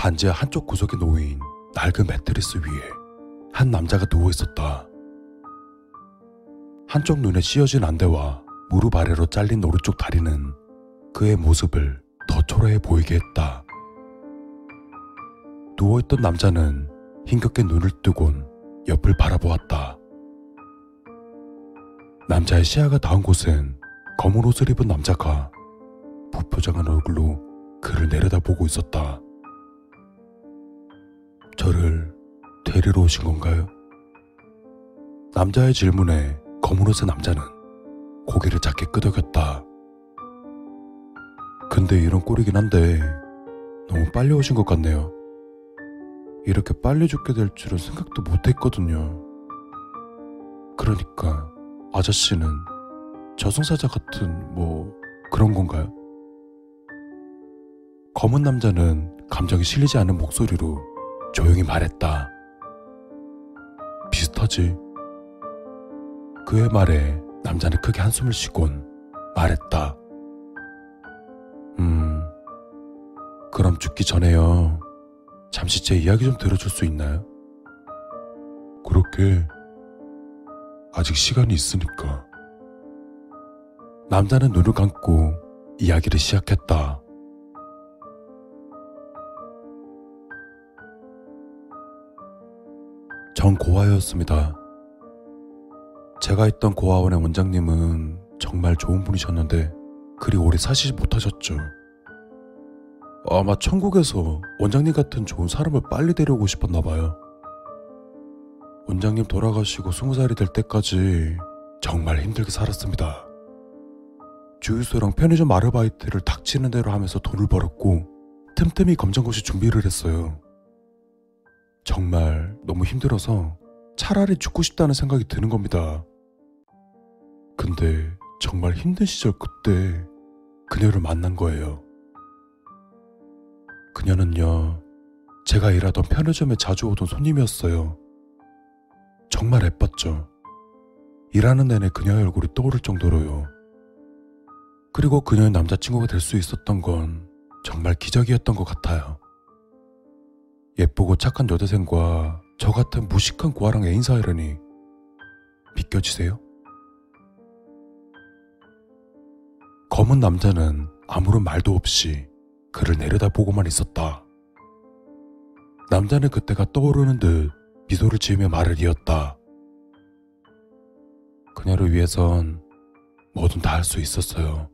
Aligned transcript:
반지의 0.00 0.32
한쪽 0.32 0.66
구석에 0.66 0.96
놓인 0.96 1.38
낡은 1.74 2.06
매트리스 2.06 2.56
위에 2.56 2.80
한 3.52 3.70
남자가 3.70 4.06
누워 4.06 4.30
있었다. 4.30 4.88
한쪽 6.88 7.20
눈에 7.20 7.42
씌어진 7.42 7.84
안대와 7.84 8.42
무릎 8.70 8.96
아래로 8.96 9.26
잘린 9.26 9.62
오른쪽 9.62 9.98
다리는 9.98 10.54
그의 11.12 11.36
모습을 11.36 12.00
더 12.26 12.40
초라해 12.40 12.78
보이게 12.78 13.16
했다. 13.16 13.62
누워있던 15.78 16.22
남자는 16.22 16.88
힘겹게 17.26 17.64
눈을 17.64 17.90
뜨곤 18.02 18.48
옆을 18.88 19.18
바라보았다. 19.18 19.98
남자의 22.26 22.64
시야가 22.64 22.96
닿은 22.96 23.22
곳은 23.22 23.78
검은 24.16 24.46
옷을 24.46 24.70
입은 24.70 24.88
남자가 24.88 25.50
부표정한 26.32 26.88
얼굴로 26.88 27.38
그를 27.82 28.08
내려다보고 28.08 28.64
있었다. 28.64 29.20
저를 31.60 32.10
데리러 32.64 33.02
오신 33.02 33.22
건가요? 33.22 33.68
남자의 35.34 35.74
질문에 35.74 36.40
검은 36.62 36.88
옷의 36.88 37.06
남자는 37.06 37.42
고개를 38.26 38.60
작게 38.60 38.86
끄덕였다. 38.86 39.62
근데 41.70 42.00
이런 42.00 42.22
꼴이긴 42.22 42.56
한데 42.56 42.98
너무 43.90 44.10
빨리 44.10 44.32
오신 44.32 44.56
것 44.56 44.64
같네요. 44.64 45.12
이렇게 46.46 46.72
빨리 46.80 47.06
죽게 47.06 47.34
될 47.34 47.50
줄은 47.54 47.76
생각도 47.76 48.22
못 48.22 48.48
했거든요. 48.48 49.22
그러니까 50.78 51.46
아저씨는 51.92 52.48
저승사자 53.36 53.86
같은 53.86 54.54
뭐 54.54 54.94
그런 55.30 55.52
건가요? 55.52 55.92
검은 58.14 58.44
남자는 58.44 59.28
감정이 59.28 59.62
실리지 59.62 59.98
않은 59.98 60.16
목소리로 60.16 60.89
조용히 61.32 61.62
말했다. 61.62 62.28
비슷하지. 64.10 64.76
그의 66.46 66.68
말에 66.68 67.20
남자는 67.44 67.80
크게 67.80 68.00
한숨을 68.00 68.32
쉬곤 68.32 68.84
말했다. 69.36 69.96
음, 71.78 72.22
그럼 73.52 73.78
죽기 73.78 74.04
전에요. 74.04 74.80
잠시 75.52 75.84
제 75.84 75.96
이야기 75.96 76.24
좀 76.24 76.36
들어줄 76.36 76.70
수 76.70 76.84
있나요? 76.84 77.24
그렇게 78.86 79.46
아직 80.92 81.16
시간이 81.16 81.54
있으니까. 81.54 82.26
남자는 84.08 84.50
눈을 84.50 84.72
감고 84.72 85.34
이야기를 85.78 86.18
시작했다. 86.18 87.00
전 93.34 93.56
고아였습니다. 93.56 94.54
제가 96.20 96.46
있던 96.48 96.74
고아원의 96.74 97.22
원장님은 97.22 98.18
정말 98.38 98.76
좋은 98.76 99.04
분이셨는데 99.04 99.72
그리 100.18 100.36
오래 100.36 100.58
사시지 100.58 100.92
못하셨죠. 100.92 101.56
아마 103.30 103.54
천국에서 103.54 104.40
원장님 104.58 104.92
같은 104.92 105.24
좋은 105.26 105.46
사람을 105.46 105.82
빨리 105.90 106.12
데려오고 106.12 106.46
싶었나 106.46 106.80
봐요. 106.80 107.16
원장님 108.88 109.26
돌아가시고 109.26 109.92
스무 109.92 110.14
살이 110.14 110.34
될 110.34 110.48
때까지 110.48 111.36
정말 111.80 112.20
힘들게 112.20 112.50
살았습니다. 112.50 113.26
주유소랑 114.60 115.12
편의점 115.12 115.50
아르바이트를 115.52 116.20
닥치는 116.20 116.70
대로 116.70 116.90
하면서 116.90 117.18
돈을 117.18 117.46
벌었고 117.46 118.06
틈틈이 118.56 118.96
검정고시 118.96 119.42
준비를 119.42 119.84
했어요. 119.84 120.38
정말 121.84 122.56
너무 122.64 122.84
힘들어서 122.84 123.56
차라리 123.96 124.36
죽고 124.36 124.62
싶다는 124.62 124.94
생각이 124.94 125.24
드는 125.24 125.48
겁니다. 125.48 126.04
근데 127.56 128.10
정말 128.40 128.72
힘든 128.72 129.06
시절 129.06 129.32
그때 129.38 130.04
그녀를 130.68 131.00
만난 131.00 131.36
거예요. 131.36 131.82
그녀는요, 133.94 134.82
제가 135.44 135.72
일하던 135.72 136.04
편의점에 136.04 136.54
자주 136.56 136.86
오던 136.86 137.06
손님이었어요. 137.06 137.98
정말 139.30 139.64
예뻤죠. 139.64 140.28
일하는 141.32 141.68
내내 141.68 141.90
그녀의 141.90 142.24
얼굴이 142.24 142.48
떠오를 142.54 142.80
정도로요. 142.80 143.46
그리고 144.92 145.20
그녀의 145.20 145.50
남자친구가 145.50 146.06
될 146.06 146.20
수 146.20 146.36
있었던 146.36 146.80
건 146.80 147.28
정말 147.64 147.94
기적이었던 147.94 148.54
것 148.56 148.64
같아요. 148.64 149.19
예쁘고 150.80 151.16
착한 151.16 151.48
여대생과 151.48 152.40
저 152.58 152.72
같은 152.72 153.08
무식한 153.08 153.52
고아랑 153.52 153.84
애인 153.84 154.02
사이라니 154.02 154.56
믿겨지세요? 155.76 156.38
검은 159.90 160.20
남자는 160.20 160.88
아무런 161.06 161.44
말도 161.44 161.74
없이 161.74 162.26
그를 162.72 162.96
내려다보고만 162.96 163.66
있었다. 163.66 164.24
남자는 165.90 166.28
그때가 166.30 166.66
떠오르는 166.72 167.18
듯 167.18 167.50
미소를 167.88 168.18
지으며 168.18 168.48
말을 168.48 168.80
이었다. 168.80 169.36
그녀를 171.56 171.92
위해선 171.92 172.62
뭐든 173.34 173.60
다 173.60 173.74
할 173.74 173.84
수 173.84 174.00
있었어요. 174.00 174.70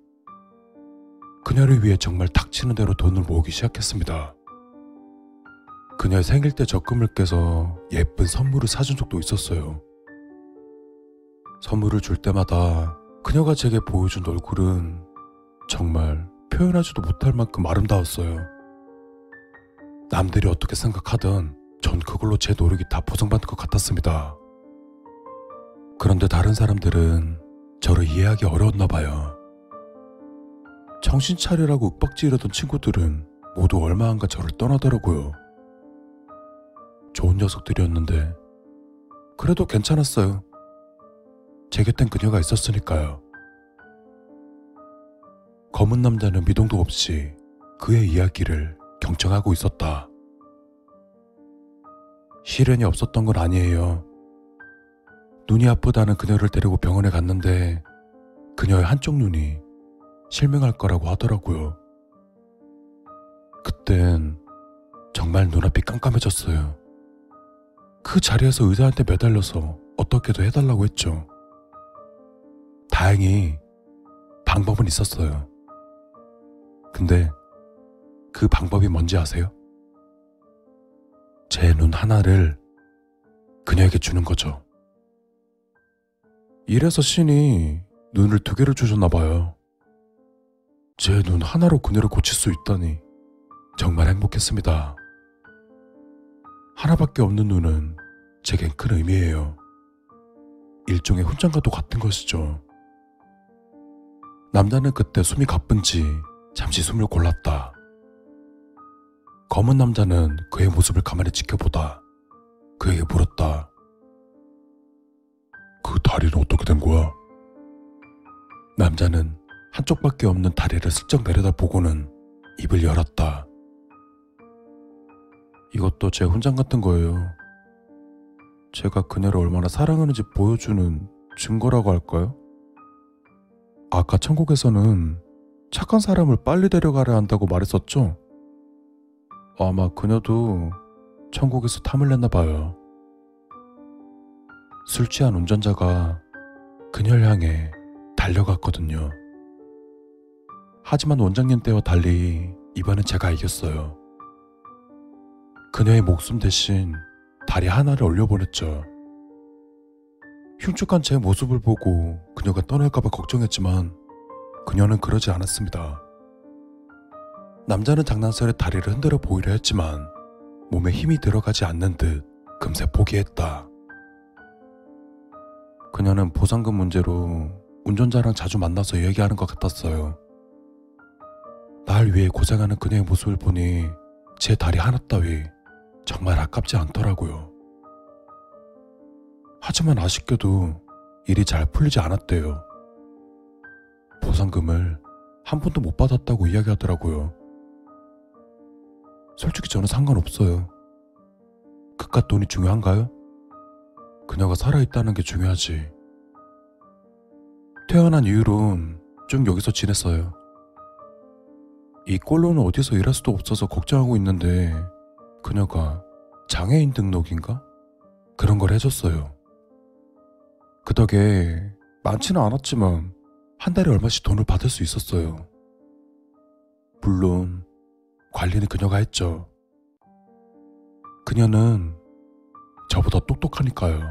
그녀를 1.44 1.82
위해 1.84 1.96
정말 1.96 2.28
닥치는 2.28 2.74
대로 2.74 2.94
돈을 2.94 3.22
모으기 3.22 3.50
시작했습니다. 3.50 4.34
그녀의 6.06 6.22
생일 6.22 6.52
때 6.52 6.64
적금을 6.64 7.08
깨서 7.16 7.80
예쁜 7.90 8.26
선물을 8.26 8.68
사준 8.68 8.96
적도 8.96 9.18
있었어요. 9.18 9.82
선물을 11.60 12.00
줄 12.00 12.16
때마다 12.16 12.96
그녀가 13.24 13.56
제게 13.56 13.80
보여준 13.80 14.24
얼굴은 14.24 15.02
정말 15.68 16.28
표현하지도 16.52 17.02
못할 17.02 17.32
만큼 17.32 17.66
아름다웠어요. 17.66 18.38
남들이 20.08 20.48
어떻게 20.48 20.76
생각하든 20.76 21.56
전 21.82 21.98
그걸로 21.98 22.36
제 22.36 22.54
노력이 22.56 22.84
다 22.88 23.00
보상받는 23.00 23.44
것 23.44 23.56
같았습니다. 23.56 24.36
그런데 25.98 26.28
다른 26.28 26.54
사람들은 26.54 27.40
저를 27.80 28.04
이해하기 28.04 28.44
어려웠나 28.44 28.86
봐요. 28.86 29.36
정신 31.02 31.36
차리라고 31.36 31.94
윽박지르던 31.94 32.52
친구들은 32.52 33.26
모두 33.56 33.82
얼마 33.82 34.08
안가 34.08 34.28
저를 34.28 34.50
떠나더라고요. 34.56 35.45
좋은 37.16 37.38
녀석들이었는데 37.38 38.37
그래도 39.38 39.65
괜찮았어요. 39.65 40.43
제 41.71 41.82
곁엔 41.82 42.10
그녀가 42.10 42.38
있었으니까요. 42.38 43.22
검은 45.72 46.03
남자는 46.03 46.44
미동도 46.44 46.78
없이 46.78 47.34
그의 47.81 48.06
이야기를 48.10 48.77
경청하고 49.00 49.54
있었다. 49.54 50.10
시련이 52.44 52.84
없었던 52.84 53.25
건 53.25 53.38
아니에요. 53.38 54.04
눈이 55.48 55.66
아프다는 55.69 56.16
그녀를 56.16 56.50
데리고 56.50 56.77
병원에 56.77 57.09
갔는데 57.09 57.83
그녀의 58.59 58.84
한쪽 58.84 59.16
눈이 59.16 59.59
실명할 60.28 60.72
거라고 60.72 61.09
하더라고요. 61.09 61.78
그땐 63.65 64.39
정말 65.15 65.48
눈앞이 65.48 65.80
깜깜해졌어요. 65.80 66.85
그 68.06 68.20
자리에서 68.20 68.64
의사한테 68.66 69.03
매달려서 69.03 69.80
어떻게도 69.97 70.44
해달라고 70.44 70.84
했죠. 70.84 71.26
다행히 72.88 73.58
방법은 74.47 74.86
있었어요. 74.86 75.48
근데 76.94 77.28
그 78.32 78.47
방법이 78.47 78.86
뭔지 78.86 79.16
아세요? 79.18 79.50
제 81.50 81.74
눈 81.74 81.92
하나를 81.92 82.56
그녀에게 83.64 83.98
주는 83.98 84.22
거죠. 84.22 84.62
이래서 86.68 87.02
신이 87.02 87.80
눈을 88.14 88.38
두 88.38 88.54
개를 88.54 88.74
주셨나 88.74 89.09
봐요. 89.09 89.56
제 90.97 91.22
눈 91.22 91.42
하나로 91.42 91.80
그녀를 91.80 92.09
고칠 92.09 92.36
수 92.36 92.52
있다니 92.52 93.00
정말 93.76 94.06
행복했습니다. 94.06 94.94
하나밖에 96.76 97.22
없는 97.22 97.48
눈은 97.48 97.96
제겐 98.42 98.70
큰 98.76 98.96
의미예요. 98.96 99.56
일종의 100.86 101.24
훈장과도 101.24 101.70
같은 101.70 101.98
것이죠. 101.98 102.62
남자는 104.52 104.92
그때 104.92 105.22
숨이 105.22 105.46
가쁜지 105.46 106.04
잠시 106.54 106.82
숨을 106.82 107.06
골랐다. 107.06 107.72
검은 109.48 109.78
남자는 109.78 110.36
그의 110.50 110.68
모습을 110.68 111.02
가만히 111.02 111.30
지켜보다 111.30 112.02
그에게 112.78 113.02
물었다. 113.08 113.70
그 115.82 115.98
다리는 116.04 116.32
어떻게 116.36 116.64
된 116.64 116.78
거야? 116.78 117.10
남자는 118.76 119.34
한쪽밖에 119.72 120.26
없는 120.26 120.54
다리를 120.54 120.90
슬쩍 120.90 121.22
내려다보고는 121.24 122.10
입을 122.58 122.82
열었다. 122.82 123.46
이것도 125.74 126.10
제 126.10 126.24
혼장 126.24 126.54
같은 126.54 126.80
거예요. 126.80 127.16
제가 128.72 129.03
그녀를 129.03 129.41
얼마나 129.41 129.68
사랑하는지 129.68 130.22
보여주는 130.34 131.09
증거라고 131.39 131.91
할까요? 131.91 132.36
아까 133.91 134.16
천국에서는 134.16 135.18
착한 135.71 136.01
사람을 136.01 136.39
빨리 136.45 136.68
데려가려 136.68 137.15
한다고 137.15 137.47
말했었죠? 137.47 138.16
아마 139.59 139.89
그녀도 139.91 140.71
천국에서 141.33 141.80
탐을 141.80 142.09
냈나 142.09 142.28
봐요. 142.28 142.77
술 144.86 145.09
취한 145.09 145.34
운전자가 145.34 146.21
그녀를 146.92 147.24
향해 147.24 147.71
달려갔거든요. 148.16 149.10
하지만 150.84 151.19
원장님 151.19 151.60
때와 151.60 151.80
달리 151.80 152.54
이번엔 152.74 153.04
제가 153.04 153.30
이겼어요. 153.33 154.05
그녀의 155.76 156.00
목숨 156.00 156.38
대신 156.38 156.94
다리 157.46 157.66
하나를 157.66 158.04
올려보냈죠. 158.04 158.82
흉측한 160.58 161.02
제 161.02 161.18
모습을 161.18 161.60
보고 161.60 162.18
그녀가 162.34 162.62
떠날까봐 162.62 163.10
걱정했지만 163.10 163.92
그녀는 164.66 164.96
그러지 164.96 165.30
않았습니다. 165.30 166.00
남자는 167.68 168.06
장난스레 168.06 168.52
다리를 168.52 168.90
흔들어 168.90 169.18
보이려 169.18 169.52
했지만 169.52 170.08
몸에 170.70 170.92
힘이 170.92 171.20
들어가지 171.20 171.66
않는 171.66 171.98
듯 171.98 172.24
금세 172.58 172.86
포기했다. 172.86 173.68
그녀는 175.92 176.32
보상금 176.32 176.74
문제로 176.76 177.50
운전자랑 177.84 178.32
자주 178.32 178.56
만나서 178.56 179.04
얘기하는 179.04 179.36
것 179.36 179.44
같았어요. 179.44 180.18
날 181.84 182.14
위해 182.14 182.28
고생하는 182.28 182.76
그녀의 182.76 183.02
모습을 183.02 183.36
보니 183.36 183.84
제 184.38 184.54
다리 184.54 184.78
하나 184.78 184.96
따위 185.06 185.44
정말 186.06 186.38
아깝지 186.38 186.76
않더라고요. 186.76 187.53
하지만 189.60 189.98
아쉽게도 189.98 190.80
일이 191.26 191.44
잘 191.44 191.66
풀리지 191.66 191.98
않았대요. 191.98 192.62
보상금을 194.22 194.98
한 195.44 195.60
푼도 195.60 195.80
못 195.80 195.97
받았다고 195.97 196.47
이야기하더라고요. 196.47 197.34
솔직히 199.36 199.68
저는 199.68 199.86
상관없어요. 199.86 200.68
그깟 201.98 202.28
돈이 202.28 202.47
중요한가요? 202.47 203.10
그녀가 204.28 204.54
살아있다는 204.54 205.14
게 205.14 205.22
중요하지. 205.22 205.91
태어난 207.88 208.24
이후론 208.24 209.00
좀 209.28 209.47
여기서 209.47 209.72
지냈어요. 209.72 210.32
이 212.06 212.18
꼴로는 212.18 212.62
어디서 212.62 212.97
일할 212.97 213.12
수도 213.12 213.32
없어서 213.32 213.66
걱정하고 213.66 214.16
있는데 214.16 214.72
그녀가 215.47 216.04
장애인 216.48 216.93
등록인가? 216.93 217.63
그런 218.37 218.59
걸 218.59 218.72
해줬어요. 218.72 219.33
그 220.84 220.93
덕에 220.93 221.72
많지는 222.03 222.41
않았지만 222.41 223.15
한 223.57 223.72
달에 223.72 223.89
얼마씩 223.93 224.25
돈을 224.25 224.43
받을 224.43 224.69
수 224.69 224.83
있었어요. 224.83 225.47
물론 227.01 227.65
관리는 228.33 228.66
그녀가 228.66 228.97
했죠. 228.97 229.48
그녀는 231.25 231.95
저보다 232.91 233.21
똑똑하니까요. 233.21 234.03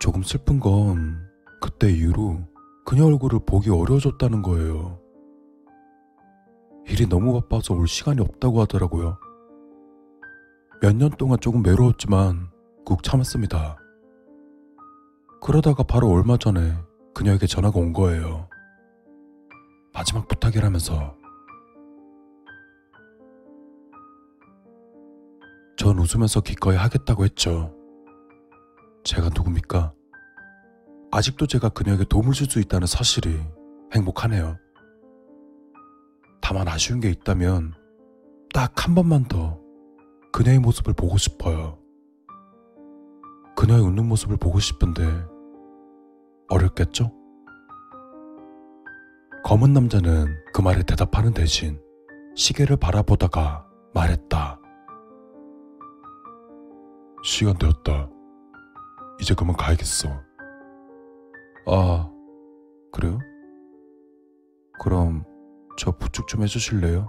조금 0.00 0.22
슬픈 0.22 0.60
건 0.60 1.18
그때 1.62 1.90
이후로 1.90 2.46
그녀 2.84 3.06
얼굴을 3.06 3.40
보기 3.46 3.70
어려워졌다는 3.70 4.42
거예요. 4.42 5.00
일이 6.88 7.08
너무 7.08 7.32
바빠서 7.40 7.72
올 7.72 7.88
시간이 7.88 8.20
없다고 8.20 8.60
하더라고요. 8.60 9.16
몇 10.80 10.94
년 10.96 11.10
동안 11.10 11.38
조금 11.40 11.64
외로웠지만 11.64 12.48
꾹 12.84 13.02
참았습니다. 13.02 13.76
그러다가 15.42 15.82
바로 15.82 16.08
얼마 16.10 16.36
전에 16.36 16.74
그녀에게 17.14 17.46
전화가 17.46 17.78
온 17.78 17.92
거예요. 17.92 18.48
마지막 19.92 20.26
부탁이라면서. 20.28 21.16
전 25.76 25.98
웃으면서 25.98 26.40
기꺼이 26.40 26.76
하겠다고 26.76 27.24
했죠. 27.24 27.74
제가 29.04 29.30
누굽니까? 29.30 29.94
아직도 31.10 31.46
제가 31.46 31.70
그녀에게 31.70 32.04
도움을 32.04 32.32
줄 32.32 32.46
수 32.48 32.60
있다는 32.60 32.86
사실이 32.86 33.40
행복하네요. 33.94 34.58
다만 36.40 36.68
아쉬운 36.68 37.00
게 37.00 37.10
있다면 37.10 37.74
딱 38.52 38.72
한 38.76 38.94
번만 38.94 39.24
더 39.24 39.58
그녀의 40.32 40.58
모습을 40.58 40.94
보고 40.94 41.16
싶어요. 41.16 41.78
그녀의 43.56 43.82
웃는 43.82 44.06
모습을 44.06 44.36
보고 44.36 44.58
싶은데 44.58 45.02
어렵겠죠? 46.48 47.12
검은 49.44 49.72
남자는 49.72 50.26
그 50.52 50.60
말에 50.60 50.82
대답하는 50.82 51.32
대신 51.32 51.80
시계를 52.36 52.76
바라보다가 52.76 53.66
말했다. 53.94 54.60
시간 57.22 57.58
되었다. 57.58 58.08
이제 59.20 59.34
그만 59.34 59.56
가야겠어. 59.56 60.08
아, 61.66 62.10
그래요? 62.92 63.18
그럼 64.80 65.24
저 65.76 65.90
부축 65.90 66.26
좀 66.28 66.42
해주실래요? 66.42 67.08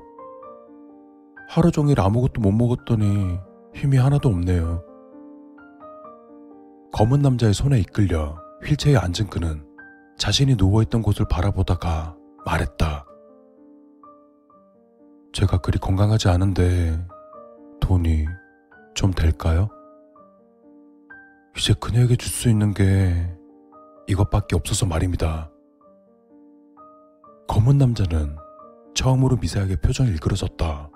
하루 1.53 1.69
종일 1.69 1.99
아무것도 1.99 2.39
못 2.39 2.53
먹었더니 2.53 3.37
힘이 3.75 3.97
하나도 3.97 4.29
없네요. 4.29 4.85
검은 6.93 7.21
남자의 7.21 7.53
손에 7.53 7.77
이끌려 7.77 8.37
휠체어에 8.63 8.95
앉은 8.95 9.27
그는 9.29 9.61
자신이 10.17 10.55
누워있던 10.55 11.01
곳을 11.01 11.25
바라보다가 11.29 12.15
말했다. 12.45 13.05
제가 15.33 15.57
그리 15.57 15.77
건강하지 15.77 16.29
않은데 16.29 17.05
돈이 17.81 18.27
좀 18.93 19.11
될까요? 19.11 19.67
이제 21.57 21.73
그녀에게 21.73 22.15
줄 22.15 22.31
수 22.31 22.47
있는 22.47 22.73
게 22.73 23.29
이것밖에 24.07 24.55
없어서 24.55 24.85
말입니다. 24.85 25.51
검은 27.49 27.77
남자는 27.77 28.37
처음으로 28.95 29.35
미세하게 29.35 29.81
표정이 29.81 30.11
일그러졌다. 30.11 30.89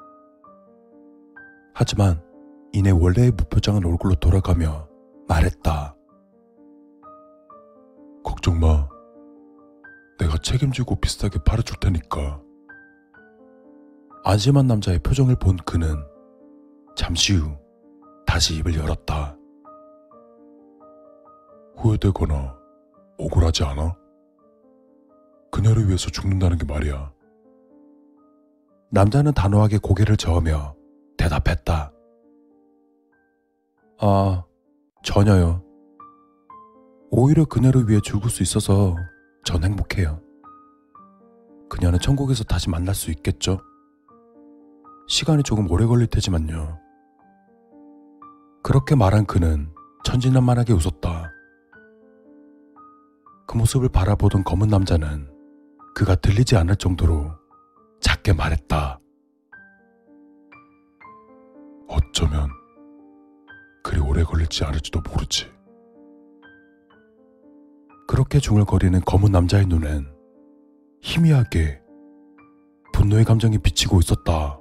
하지만 1.77 2.23
이내 2.71 2.89
원래의 2.89 3.31
무표정한 3.31 3.85
얼굴로 3.85 4.15
돌아가며 4.15 4.87
말했다. 5.27 5.93
걱정 8.23 8.61
마. 8.61 8.87
내가 10.17 10.37
책임지고 10.37 10.95
비싸게 11.01 11.39
팔아줄 11.45 11.77
테니까. 11.81 12.41
안심한 14.23 14.67
남자의 14.67 14.99
표정을 14.99 15.35
본 15.35 15.57
그는 15.57 15.97
잠시 16.95 17.33
후 17.33 17.51
다시 18.25 18.55
입을 18.55 18.75
열었다. 18.75 19.37
후회되거나 21.75 22.57
억울하지 23.17 23.65
않아? 23.65 23.97
그녀를 25.51 25.87
위해서 25.87 26.09
죽는다는 26.09 26.57
게 26.57 26.65
말이야. 26.65 27.11
남자는 28.91 29.33
단호하게 29.33 29.79
고개를 29.79 30.15
저으며 30.15 30.73
대답했다. 31.25 31.91
아, 33.99 34.43
전혀요. 35.03 35.63
오히려 37.09 37.45
그녀를 37.45 37.89
위해 37.89 37.99
죽을 38.01 38.29
수 38.29 38.43
있어서 38.43 38.95
전 39.43 39.63
행복해요. 39.63 40.21
그녀는 41.69 41.99
천국에서 41.99 42.43
다시 42.43 42.69
만날 42.69 42.93
수 42.93 43.09
있겠죠? 43.11 43.59
시간이 45.07 45.43
조금 45.43 45.69
오래 45.71 45.85
걸릴 45.85 46.07
테지만요. 46.07 46.79
그렇게 48.63 48.95
말한 48.95 49.25
그는 49.25 49.71
천진난만하게 50.03 50.73
웃었다. 50.73 51.31
그 53.47 53.57
모습을 53.57 53.89
바라보던 53.89 54.43
검은 54.43 54.67
남자는 54.67 55.31
그가 55.95 56.15
들리지 56.15 56.55
않을 56.57 56.75
정도로 56.75 57.31
작게 58.01 58.33
말했다. 58.33 58.99
어쩌면 61.87 62.49
그리 63.83 63.99
오래 63.99 64.23
걸릴지 64.23 64.63
않을지도 64.63 65.01
모르지. 65.01 65.45
그렇게 68.07 68.39
중얼거리는 68.39 69.01
검은 69.01 69.31
남자의 69.31 69.65
눈엔 69.65 70.07
희미하게 71.01 71.81
분노의 72.93 73.25
감정이 73.25 73.57
비치고 73.59 73.99
있었다. 73.99 74.59